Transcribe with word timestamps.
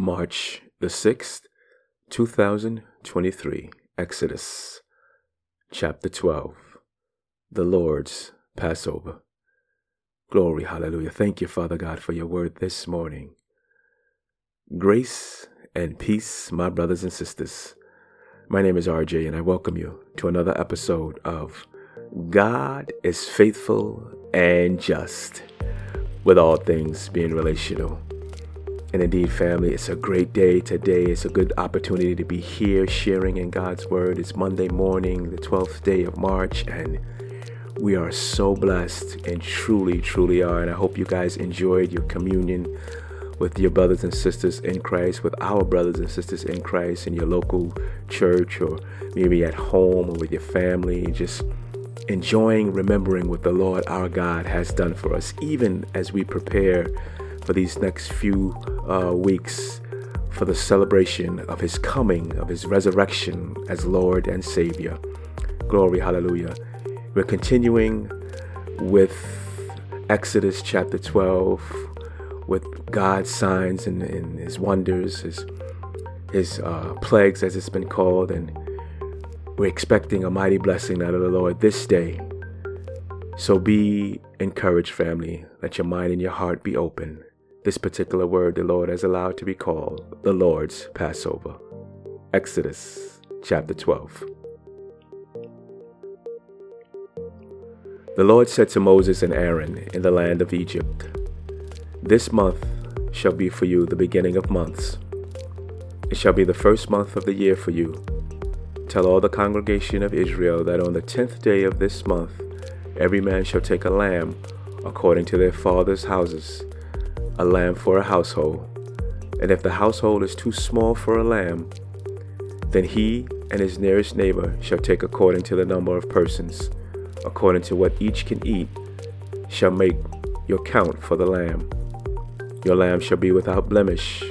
March 0.00 0.62
the 0.78 0.86
6th, 0.86 1.40
2023. 2.10 3.70
Exodus 3.98 4.80
chapter 5.72 6.08
12. 6.08 6.54
The 7.50 7.64
Lord's 7.64 8.30
Passover. 8.56 9.22
Glory, 10.30 10.62
hallelujah. 10.62 11.10
Thank 11.10 11.40
you, 11.40 11.48
Father 11.48 11.76
God, 11.76 11.98
for 11.98 12.12
your 12.12 12.26
word 12.26 12.58
this 12.60 12.86
morning. 12.86 13.30
Grace 14.78 15.48
and 15.74 15.98
peace, 15.98 16.52
my 16.52 16.70
brothers 16.70 17.02
and 17.02 17.12
sisters. 17.12 17.74
My 18.48 18.62
name 18.62 18.76
is 18.76 18.86
RJ, 18.86 19.26
and 19.26 19.34
I 19.34 19.40
welcome 19.40 19.76
you 19.76 20.04
to 20.18 20.28
another 20.28 20.56
episode 20.60 21.18
of 21.24 21.66
God 22.30 22.92
is 23.02 23.28
Faithful 23.28 24.12
and 24.32 24.80
Just, 24.80 25.42
with 26.22 26.38
all 26.38 26.56
things 26.56 27.08
being 27.08 27.34
relational. 27.34 28.00
And 28.90 29.02
indeed, 29.02 29.30
family, 29.30 29.74
it's 29.74 29.90
a 29.90 29.96
great 29.96 30.32
day 30.32 30.60
today. 30.60 31.04
It's 31.04 31.26
a 31.26 31.28
good 31.28 31.52
opportunity 31.58 32.14
to 32.14 32.24
be 32.24 32.40
here 32.40 32.86
sharing 32.86 33.36
in 33.36 33.50
God's 33.50 33.86
Word. 33.86 34.18
It's 34.18 34.34
Monday 34.34 34.68
morning, 34.68 35.30
the 35.30 35.36
12th 35.36 35.82
day 35.82 36.04
of 36.04 36.16
March, 36.16 36.66
and 36.66 36.98
we 37.78 37.96
are 37.96 38.10
so 38.10 38.56
blessed 38.56 39.26
and 39.26 39.42
truly, 39.42 40.00
truly 40.00 40.42
are. 40.42 40.62
And 40.62 40.70
I 40.70 40.74
hope 40.74 40.96
you 40.96 41.04
guys 41.04 41.36
enjoyed 41.36 41.92
your 41.92 42.04
communion 42.04 42.78
with 43.38 43.58
your 43.58 43.70
brothers 43.70 44.04
and 44.04 44.14
sisters 44.14 44.60
in 44.60 44.80
Christ, 44.80 45.22
with 45.22 45.34
our 45.42 45.64
brothers 45.64 45.96
and 45.96 46.10
sisters 46.10 46.44
in 46.44 46.62
Christ 46.62 47.06
in 47.06 47.12
your 47.12 47.26
local 47.26 47.74
church 48.08 48.58
or 48.62 48.78
maybe 49.14 49.44
at 49.44 49.54
home 49.54 50.08
or 50.08 50.14
with 50.14 50.32
your 50.32 50.40
family. 50.40 51.12
Just 51.12 51.42
enjoying, 52.08 52.72
remembering 52.72 53.28
what 53.28 53.42
the 53.42 53.52
Lord 53.52 53.84
our 53.86 54.08
God 54.08 54.46
has 54.46 54.72
done 54.72 54.94
for 54.94 55.14
us, 55.14 55.34
even 55.42 55.84
as 55.92 56.10
we 56.10 56.24
prepare 56.24 56.86
for 57.48 57.54
these 57.54 57.78
next 57.78 58.12
few 58.12 58.54
uh, 58.90 59.10
weeks 59.10 59.80
for 60.28 60.44
the 60.44 60.54
celebration 60.54 61.40
of 61.48 61.58
his 61.58 61.78
coming, 61.78 62.36
of 62.36 62.46
his 62.46 62.66
resurrection 62.66 63.56
as 63.70 63.86
Lord 63.86 64.28
and 64.28 64.44
Savior. 64.44 64.98
Glory, 65.66 65.98
hallelujah. 65.98 66.54
We're 67.14 67.24
continuing 67.24 68.12
with 68.80 69.16
Exodus 70.10 70.60
chapter 70.60 70.98
12 70.98 71.62
with 72.46 72.66
God's 72.90 73.30
signs 73.30 73.86
and, 73.86 74.02
and 74.02 74.38
his 74.38 74.58
wonders, 74.58 75.20
his, 75.20 75.46
his 76.30 76.60
uh, 76.60 76.92
plagues, 77.00 77.42
as 77.42 77.56
it's 77.56 77.70
been 77.70 77.88
called. 77.88 78.30
And 78.30 78.54
we're 79.56 79.68
expecting 79.68 80.22
a 80.22 80.28
mighty 80.30 80.58
blessing 80.58 81.02
out 81.02 81.14
of 81.14 81.22
the 81.22 81.30
Lord 81.30 81.60
this 81.60 81.86
day. 81.86 82.20
So 83.38 83.58
be 83.58 84.20
encouraged, 84.38 84.92
family. 84.92 85.46
Let 85.62 85.78
your 85.78 85.86
mind 85.86 86.12
and 86.12 86.20
your 86.20 86.32
heart 86.32 86.62
be 86.62 86.76
open 86.76 87.24
this 87.64 87.78
particular 87.78 88.26
word 88.26 88.54
the 88.54 88.62
Lord 88.62 88.88
has 88.88 89.02
allowed 89.02 89.36
to 89.38 89.44
be 89.44 89.54
called 89.54 90.16
the 90.22 90.32
Lord's 90.32 90.88
Passover. 90.94 91.56
Exodus 92.32 93.20
chapter 93.42 93.74
12. 93.74 94.24
The 98.16 98.24
Lord 98.24 98.48
said 98.48 98.68
to 98.70 98.80
Moses 98.80 99.22
and 99.22 99.32
Aaron 99.32 99.78
in 99.92 100.02
the 100.02 100.10
land 100.10 100.40
of 100.40 100.52
Egypt, 100.52 101.06
This 102.02 102.32
month 102.32 102.64
shall 103.12 103.32
be 103.32 103.48
for 103.48 103.64
you 103.64 103.86
the 103.86 103.96
beginning 103.96 104.36
of 104.36 104.50
months. 104.50 104.98
It 106.10 106.16
shall 106.16 106.32
be 106.32 106.44
the 106.44 106.54
first 106.54 106.88
month 106.88 107.16
of 107.16 107.24
the 107.24 107.34
year 107.34 107.56
for 107.56 107.72
you. 107.72 108.04
Tell 108.88 109.06
all 109.06 109.20
the 109.20 109.28
congregation 109.28 110.02
of 110.02 110.14
Israel 110.14 110.64
that 110.64 110.80
on 110.80 110.92
the 110.92 111.02
tenth 111.02 111.42
day 111.42 111.64
of 111.64 111.78
this 111.78 112.06
month 112.06 112.40
every 112.96 113.20
man 113.20 113.44
shall 113.44 113.60
take 113.60 113.84
a 113.84 113.90
lamb 113.90 114.40
according 114.84 115.24
to 115.26 115.36
their 115.36 115.52
fathers' 115.52 116.04
houses 116.04 116.62
a 117.38 117.44
lamb 117.44 117.74
for 117.74 117.98
a 117.98 118.02
household. 118.02 118.66
And 119.40 119.50
if 119.50 119.62
the 119.62 119.72
household 119.72 120.22
is 120.24 120.34
too 120.34 120.52
small 120.52 120.94
for 120.94 121.18
a 121.18 121.24
lamb, 121.24 121.70
then 122.70 122.84
he 122.84 123.26
and 123.50 123.60
his 123.60 123.78
nearest 123.78 124.16
neighbor 124.16 124.56
shall 124.60 124.78
take 124.78 125.02
according 125.02 125.42
to 125.42 125.56
the 125.56 125.64
number 125.64 125.96
of 125.96 126.08
persons, 126.08 126.70
according 127.24 127.62
to 127.62 127.76
what 127.76 127.92
each 128.00 128.26
can 128.26 128.44
eat, 128.46 128.68
shall 129.48 129.70
make 129.70 129.96
your 130.46 130.62
count 130.64 131.02
for 131.02 131.16
the 131.16 131.26
lamb. 131.26 131.70
Your 132.64 132.74
lamb 132.74 133.00
shall 133.00 133.16
be 133.16 133.30
without 133.30 133.68
blemish, 133.68 134.24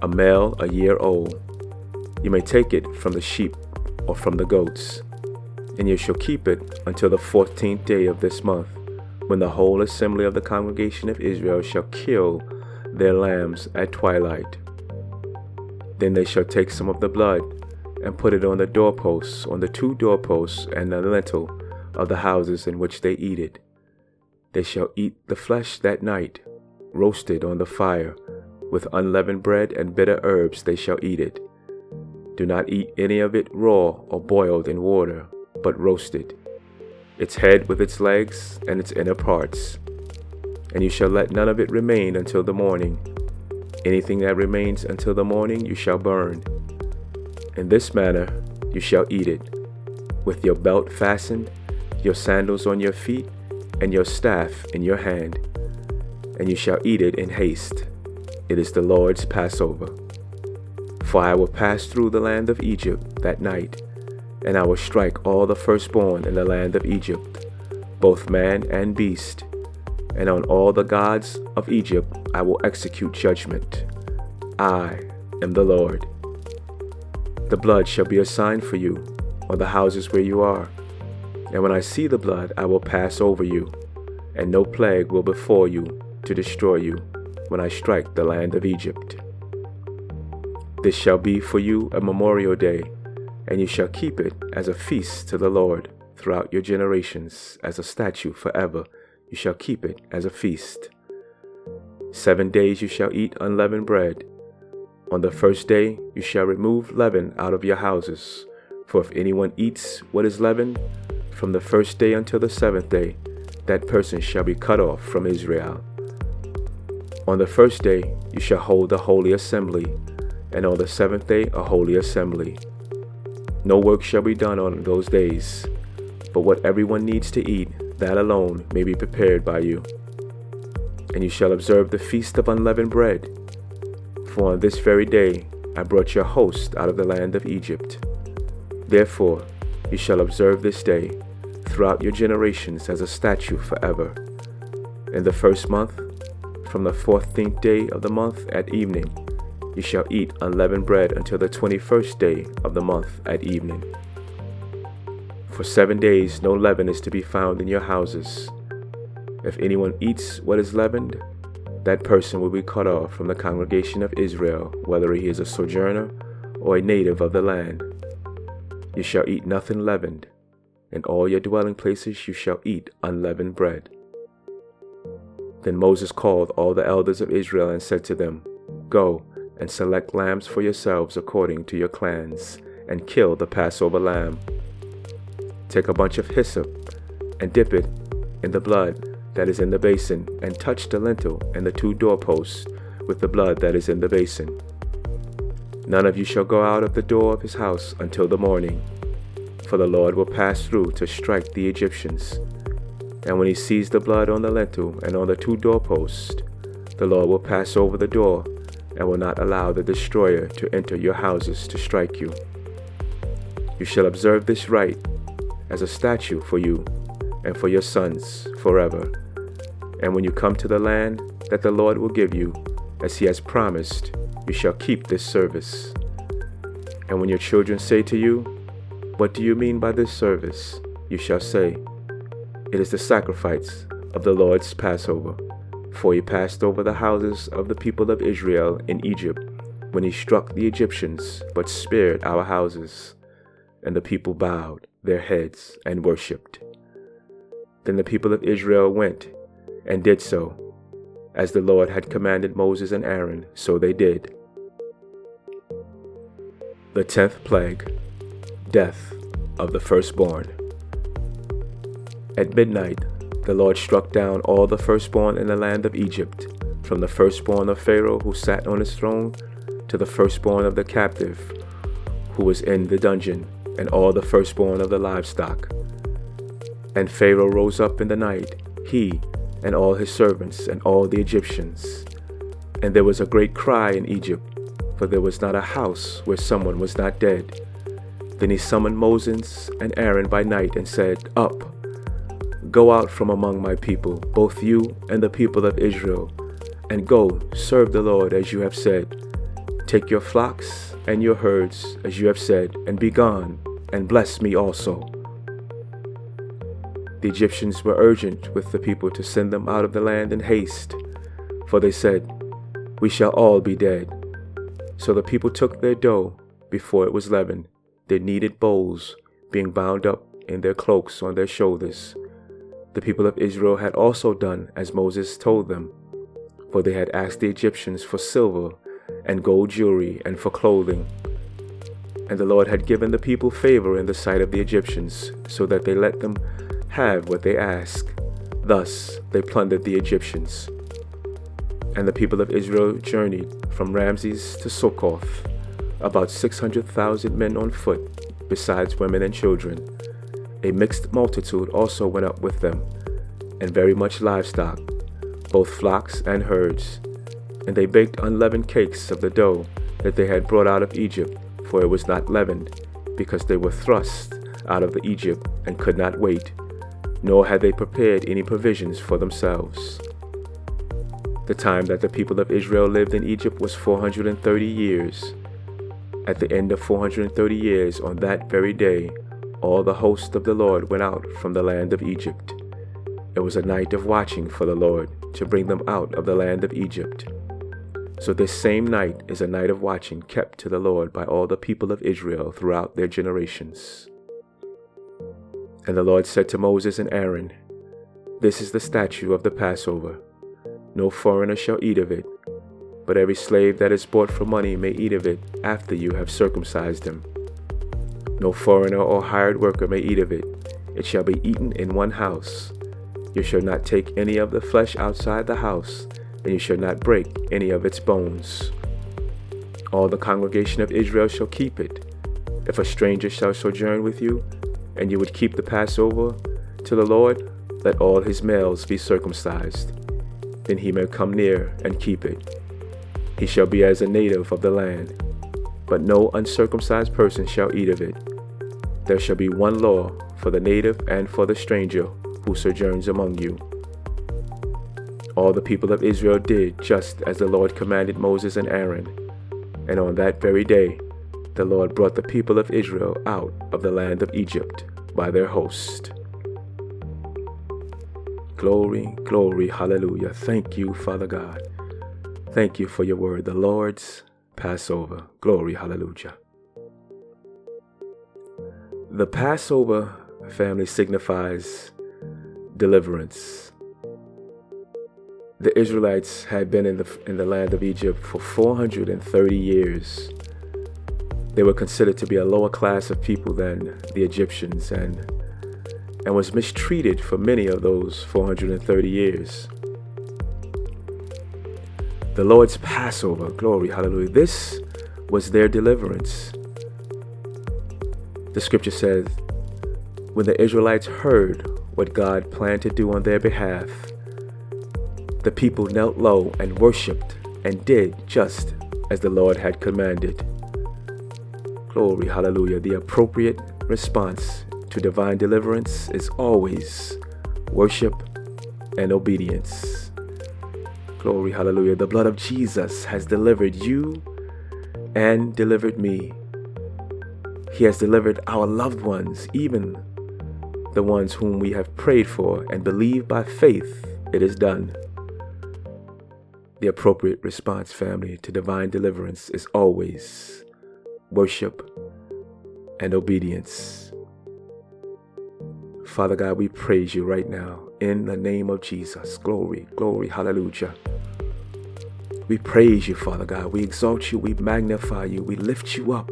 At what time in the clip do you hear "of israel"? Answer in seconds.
11.08-11.60, 164.02-164.74, 177.20-177.70, 238.10-238.80, 248.32-248.90, 295.64-296.30, 323.26-323.76, 342.40-342.92, 372.40-372.86, 391.92-392.50, 420.82-421.28, 445.92-446.38, 452.58-453.16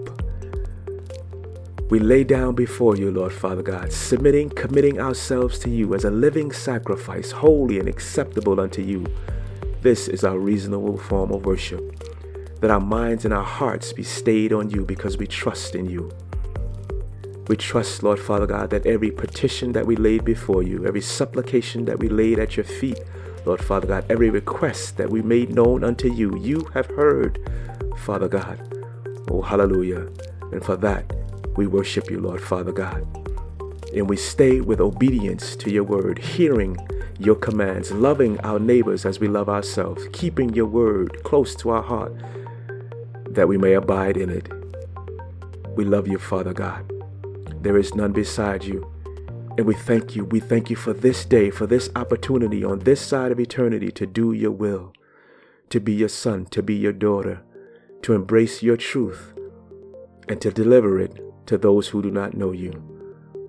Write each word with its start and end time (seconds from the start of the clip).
We 1.90 2.00
lay 2.00 2.24
down 2.24 2.56
before 2.56 2.96
you, 2.96 3.12
Lord 3.12 3.32
Father 3.32 3.62
God, 3.62 3.92
submitting, 3.92 4.50
committing 4.50 5.00
ourselves 5.00 5.58
to 5.60 5.70
you 5.70 5.94
as 5.94 6.04
a 6.04 6.10
living 6.10 6.50
sacrifice, 6.50 7.30
holy 7.30 7.78
and 7.78 7.88
acceptable 7.88 8.58
unto 8.58 8.82
you 8.82 9.06
this 9.86 10.08
is 10.08 10.24
our 10.24 10.36
reasonable 10.36 10.96
form 10.96 11.30
of 11.30 11.46
worship. 11.46 11.80
That 12.60 12.72
our 12.72 12.80
minds 12.80 13.24
and 13.24 13.32
our 13.32 13.44
hearts 13.44 13.92
be 13.92 14.02
stayed 14.02 14.52
on 14.52 14.68
you 14.68 14.84
because 14.84 15.16
we 15.16 15.28
trust 15.28 15.76
in 15.76 15.88
you. 15.88 16.10
We 17.46 17.56
trust, 17.56 18.02
Lord 18.02 18.18
Father 18.18 18.48
God, 18.48 18.70
that 18.70 18.84
every 18.84 19.12
petition 19.12 19.70
that 19.74 19.86
we 19.86 19.94
laid 19.94 20.24
before 20.24 20.64
you, 20.64 20.84
every 20.86 21.02
supplication 21.02 21.84
that 21.84 22.00
we 22.00 22.08
laid 22.08 22.40
at 22.40 22.56
your 22.56 22.64
feet, 22.64 22.98
Lord 23.46 23.64
Father 23.64 23.86
God, 23.86 24.04
every 24.10 24.28
request 24.28 24.96
that 24.96 25.08
we 25.08 25.22
made 25.22 25.54
known 25.54 25.84
unto 25.84 26.12
you, 26.12 26.36
you 26.36 26.68
have 26.74 26.86
heard, 26.86 27.38
Father 27.98 28.26
God. 28.26 28.58
Oh, 29.30 29.40
hallelujah. 29.40 30.08
And 30.50 30.64
for 30.64 30.76
that, 30.78 31.04
we 31.56 31.68
worship 31.68 32.10
you, 32.10 32.20
Lord 32.20 32.42
Father 32.42 32.72
God. 32.72 33.06
And 33.94 34.10
we 34.10 34.16
stay 34.16 34.60
with 34.60 34.80
obedience 34.80 35.54
to 35.56 35.70
your 35.70 35.84
word, 35.84 36.18
hearing 36.18 36.76
your 37.20 37.36
commands, 37.36 37.92
loving 37.92 38.38
our 38.40 38.58
neighbors 38.58 39.06
as 39.06 39.20
we 39.20 39.28
love 39.28 39.48
ourselves, 39.48 40.08
keeping 40.12 40.52
your 40.52 40.66
word 40.66 41.22
close 41.22 41.54
to 41.56 41.70
our 41.70 41.82
heart 41.82 42.12
that 43.30 43.46
we 43.46 43.56
may 43.56 43.74
abide 43.74 44.16
in 44.16 44.28
it. 44.28 44.50
We 45.76 45.84
love 45.84 46.08
you, 46.08 46.18
Father 46.18 46.52
God. 46.52 46.90
There 47.62 47.78
is 47.78 47.94
none 47.94 48.12
beside 48.12 48.64
you. 48.64 48.90
And 49.56 49.66
we 49.66 49.74
thank 49.74 50.14
you. 50.14 50.24
We 50.24 50.40
thank 50.40 50.68
you 50.68 50.76
for 50.76 50.92
this 50.92 51.24
day, 51.24 51.50
for 51.50 51.66
this 51.66 51.88
opportunity 51.96 52.62
on 52.62 52.80
this 52.80 53.00
side 53.00 53.32
of 53.32 53.40
eternity 53.40 53.90
to 53.92 54.06
do 54.06 54.32
your 54.32 54.50
will, 54.50 54.92
to 55.70 55.80
be 55.80 55.94
your 55.94 56.08
son, 56.08 56.44
to 56.46 56.62
be 56.62 56.74
your 56.74 56.92
daughter, 56.92 57.42
to 58.02 58.12
embrace 58.12 58.62
your 58.62 58.76
truth, 58.76 59.32
and 60.28 60.40
to 60.42 60.50
deliver 60.50 61.00
it 61.00 61.22
to 61.46 61.56
those 61.56 61.88
who 61.88 62.02
do 62.02 62.10
not 62.10 62.34
know 62.34 62.52
you. 62.52 62.72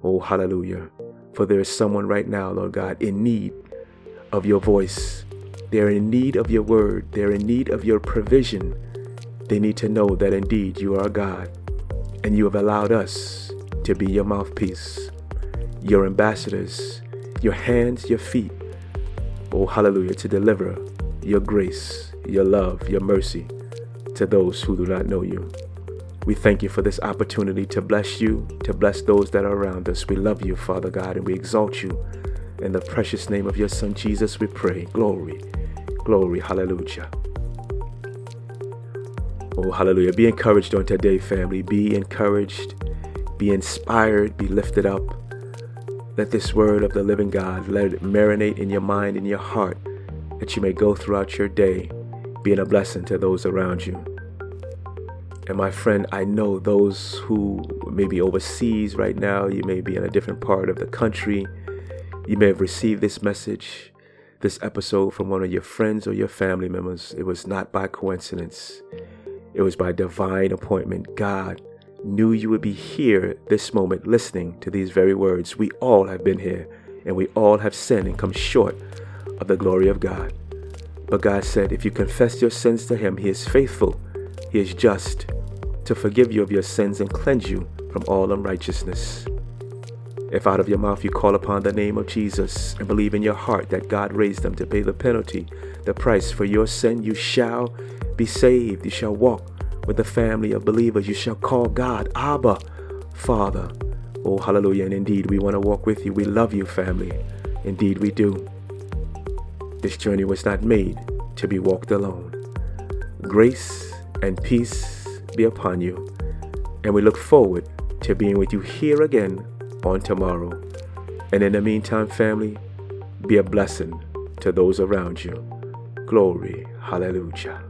Oh, 0.04 0.20
hallelujah. 0.20 0.90
For 1.34 1.46
there 1.46 1.60
is 1.60 1.68
someone 1.68 2.08
right 2.08 2.28
now, 2.28 2.52
Lord 2.52 2.72
God, 2.72 3.02
in 3.02 3.24
need 3.24 3.54
of 4.32 4.46
your 4.46 4.62
voice. 4.62 5.26
They're 5.72 5.90
in 5.90 6.10
need 6.10 6.36
of 6.36 6.50
your 6.50 6.64
word. 6.64 7.12
They're 7.12 7.32
in 7.32 7.46
need 7.46 7.70
of 7.70 7.84
your 7.84 8.00
provision. 8.00 8.76
They 9.50 9.60
need 9.60 9.78
to 9.78 9.90
know 9.90 10.16
that 10.16 10.34
indeed 10.34 10.80
you 10.80 10.96
are 10.96 11.10
God 11.10 11.50
and 12.24 12.38
you 12.38 12.46
have 12.46 12.56
allowed 12.56 12.92
us 12.92 13.52
to 13.84 13.96
be 13.96 14.12
your 14.12 14.26
mouthpiece, 14.26 15.12
your 15.90 16.06
ambassadors, 16.06 17.02
your 17.42 17.54
hands, 17.54 18.10
your 18.10 18.20
feet. 18.20 18.52
Oh, 19.54 19.66
hallelujah, 19.66 20.16
to 20.16 20.28
deliver 20.28 20.78
your 21.24 21.40
grace, 21.40 22.12
your 22.28 22.44
love, 22.44 22.90
your 22.90 23.00
mercy 23.00 23.48
to 24.16 24.26
those 24.26 24.62
who 24.62 24.76
do 24.76 24.86
not 24.86 25.06
know 25.06 25.22
you. 25.22 25.50
We 26.26 26.36
thank 26.36 26.62
you 26.62 26.68
for 26.68 26.82
this 26.82 27.00
opportunity 27.00 27.66
to 27.68 27.82
bless 27.82 28.20
you, 28.20 28.46
to 28.66 28.74
bless 28.74 29.02
those 29.02 29.32
that 29.32 29.46
are 29.46 29.54
around 29.54 29.88
us. 29.88 30.08
We 30.08 30.18
love 30.18 30.46
you, 30.46 30.58
Father 30.58 30.90
God, 30.90 31.16
and 31.16 31.26
we 31.26 31.34
exalt 31.34 31.82
you. 31.82 32.06
In 32.62 32.74
the 32.74 32.82
precious 32.82 33.30
name 33.30 33.48
of 33.48 33.56
your 33.56 33.70
Son, 33.70 33.94
Jesus, 33.94 34.40
we 34.40 34.48
pray. 34.48 34.86
Glory, 34.86 35.40
glory, 36.04 36.42
hallelujah. 36.42 37.10
Oh, 39.56 39.72
hallelujah. 39.72 40.12
Be 40.12 40.28
encouraged 40.28 40.76
on 40.76 40.86
today, 40.86 41.18
family. 41.18 41.62
Be 41.62 41.96
encouraged, 41.96 42.76
be 43.38 43.52
inspired, 43.52 44.36
be 44.36 44.48
lifted 44.48 44.86
up. 44.86 45.27
Let 46.18 46.32
this 46.32 46.52
word 46.52 46.82
of 46.82 46.94
the 46.94 47.04
living 47.04 47.30
God, 47.30 47.68
let 47.68 47.94
it 47.94 48.02
marinate 48.02 48.58
in 48.58 48.72
your 48.72 48.82
mind 48.82 49.18
and 49.18 49.28
your 49.28 49.38
heart 49.38 49.78
that 50.40 50.56
you 50.56 50.64
may 50.64 50.74
go 50.74 50.96
throughout 50.96 51.38
your 51.38 51.48
day, 51.48 51.92
being 52.42 52.58
a 52.58 52.66
blessing 52.66 53.06
to 53.06 53.20
those 53.20 53.46
around 53.46 53.86
you. 53.86 54.04
And 55.48 55.56
my 55.56 55.70
friend, 55.70 56.08
I 56.12 56.24
know 56.24 56.58
those 56.58 57.20
who 57.20 57.62
may 57.92 58.08
be 58.08 58.20
overseas 58.20 58.96
right 58.96 59.16
now, 59.16 59.46
you 59.46 59.62
may 59.64 59.80
be 59.80 59.96
in 59.96 60.04
a 60.04 60.10
different 60.10 60.42
part 60.42 60.72
of 60.72 60.78
the 60.78 60.88
country, 60.88 61.46
you 62.28 62.36
may 62.36 62.48
have 62.48 62.62
received 62.62 63.00
this 63.00 63.22
message, 63.22 63.94
this 64.40 64.58
episode 64.64 65.12
from 65.12 65.30
one 65.30 65.44
of 65.44 65.52
your 65.52 65.62
friends 65.62 66.08
or 66.08 66.14
your 66.14 66.28
family 66.28 66.68
members. 66.68 67.14
It 67.16 67.28
was 67.28 67.46
not 67.46 67.72
by 67.72 67.86
coincidence, 67.86 68.82
it 69.54 69.62
was 69.62 69.76
by 69.76 69.92
divine 69.92 70.52
appointment. 70.52 71.16
God 71.16 71.62
knew 72.04 72.32
you 72.32 72.50
would 72.50 72.62
be 72.62 72.74
here 72.74 73.38
this 73.48 73.74
moment 73.74 74.08
listening 74.08 74.60
to 74.60 74.70
these 74.70 74.92
very 74.92 75.14
words. 75.14 75.58
We 75.58 75.70
all 75.82 76.08
have 76.08 76.24
been 76.24 76.40
here, 76.40 76.68
and 77.06 77.16
we 77.16 77.28
all 77.28 77.58
have 77.58 77.76
sinned 77.76 78.08
and 78.08 78.18
come 78.18 78.32
short 78.32 78.76
of 79.40 79.48
the 79.48 79.58
glory 79.58 79.88
of 79.88 80.00
God. 80.00 80.34
But 81.08 81.22
God 81.22 81.44
said, 81.44 81.72
if 81.72 81.86
you 81.86 81.92
confess 81.92 82.42
your 82.42 82.52
sins 82.52 82.86
to 82.88 82.98
Him, 82.98 83.18
He 83.18 83.30
is 83.30 83.48
faithful, 83.48 84.00
He 84.52 84.60
is 84.60 84.74
just 84.74 85.28
to 85.86 85.96
forgive 85.96 86.32
you 86.32 86.42
of 86.42 86.52
your 86.52 86.64
sins 86.64 87.00
and 87.00 87.10
cleanse 87.10 87.50
you 87.50 87.68
from 87.92 88.04
all 88.08 88.32
unrighteousness. 88.32 89.26
If 90.32 90.46
out 90.46 90.60
of 90.60 90.68
your 90.68 90.78
mouth 90.78 91.06
you 91.06 91.10
call 91.10 91.36
upon 91.36 91.64
the 91.64 91.72
name 91.72 91.98
of 91.98 92.08
Jesus 92.08 92.74
and 92.76 92.88
believe 92.88 93.14
in 93.14 93.22
your 93.22 93.34
heart 93.34 93.70
that 93.70 93.88
God 93.88 94.12
raised 94.12 94.44
him 94.44 94.56
to 94.56 94.66
pay 94.66 94.82
the 94.82 94.92
penalty, 94.92 95.48
the 95.86 95.94
price 95.94 96.32
for 96.32 96.44
your 96.44 96.68
sin, 96.68 97.02
you 97.02 97.16
shall 97.16 97.74
be 98.18 98.26
saved. 98.26 98.84
You 98.84 98.92
shall 98.92 99.16
walk 99.16 99.57
with 99.88 99.98
the 99.98 100.04
family 100.04 100.52
of 100.52 100.66
believers. 100.66 101.08
You 101.08 101.16
shall 101.16 101.36
call 101.36 101.66
God 101.66 102.12
Abba, 102.14 102.60
Father. 103.16 103.72
Oh, 104.24 104.38
hallelujah. 104.38 104.86
And 104.86 104.94
indeed, 104.94 105.32
we 105.32 105.40
want 105.40 105.54
to 105.54 105.60
walk 105.60 105.88
with 105.88 106.06
you. 106.06 106.14
We 106.14 106.26
love 106.26 106.54
you, 106.54 106.66
family. 106.66 107.12
Indeed, 107.64 107.98
we 108.00 108.12
do. 108.12 108.48
This 109.82 109.98
journey 109.98 110.26
was 110.26 110.46
not 110.46 110.62
made 110.62 111.00
to 111.38 111.48
be 111.48 111.58
walked 111.58 111.92
alone. 111.92 112.34
Grace 113.22 113.94
and 114.22 114.42
peace 114.44 115.08
be 115.36 115.46
upon 115.46 115.82
you. 115.82 116.08
And 116.84 116.94
we 116.94 117.02
look 117.02 117.18
forward 117.18 117.68
to 118.02 118.14
being 118.14 118.38
with 118.38 118.52
you 118.52 118.60
here 118.60 119.02
again 119.02 119.46
on 119.84 120.02
tomorrow. 120.02 120.62
And 121.32 121.44
in 121.44 121.54
the 121.54 121.62
meantime, 121.62 122.08
family, 122.08 122.58
be 123.26 123.38
a 123.38 123.44
blessing 123.44 124.04
to 124.42 124.52
those 124.52 124.80
around 124.80 125.24
you. 125.24 125.34
Glory. 126.06 126.66
Hallelujah. 126.82 127.62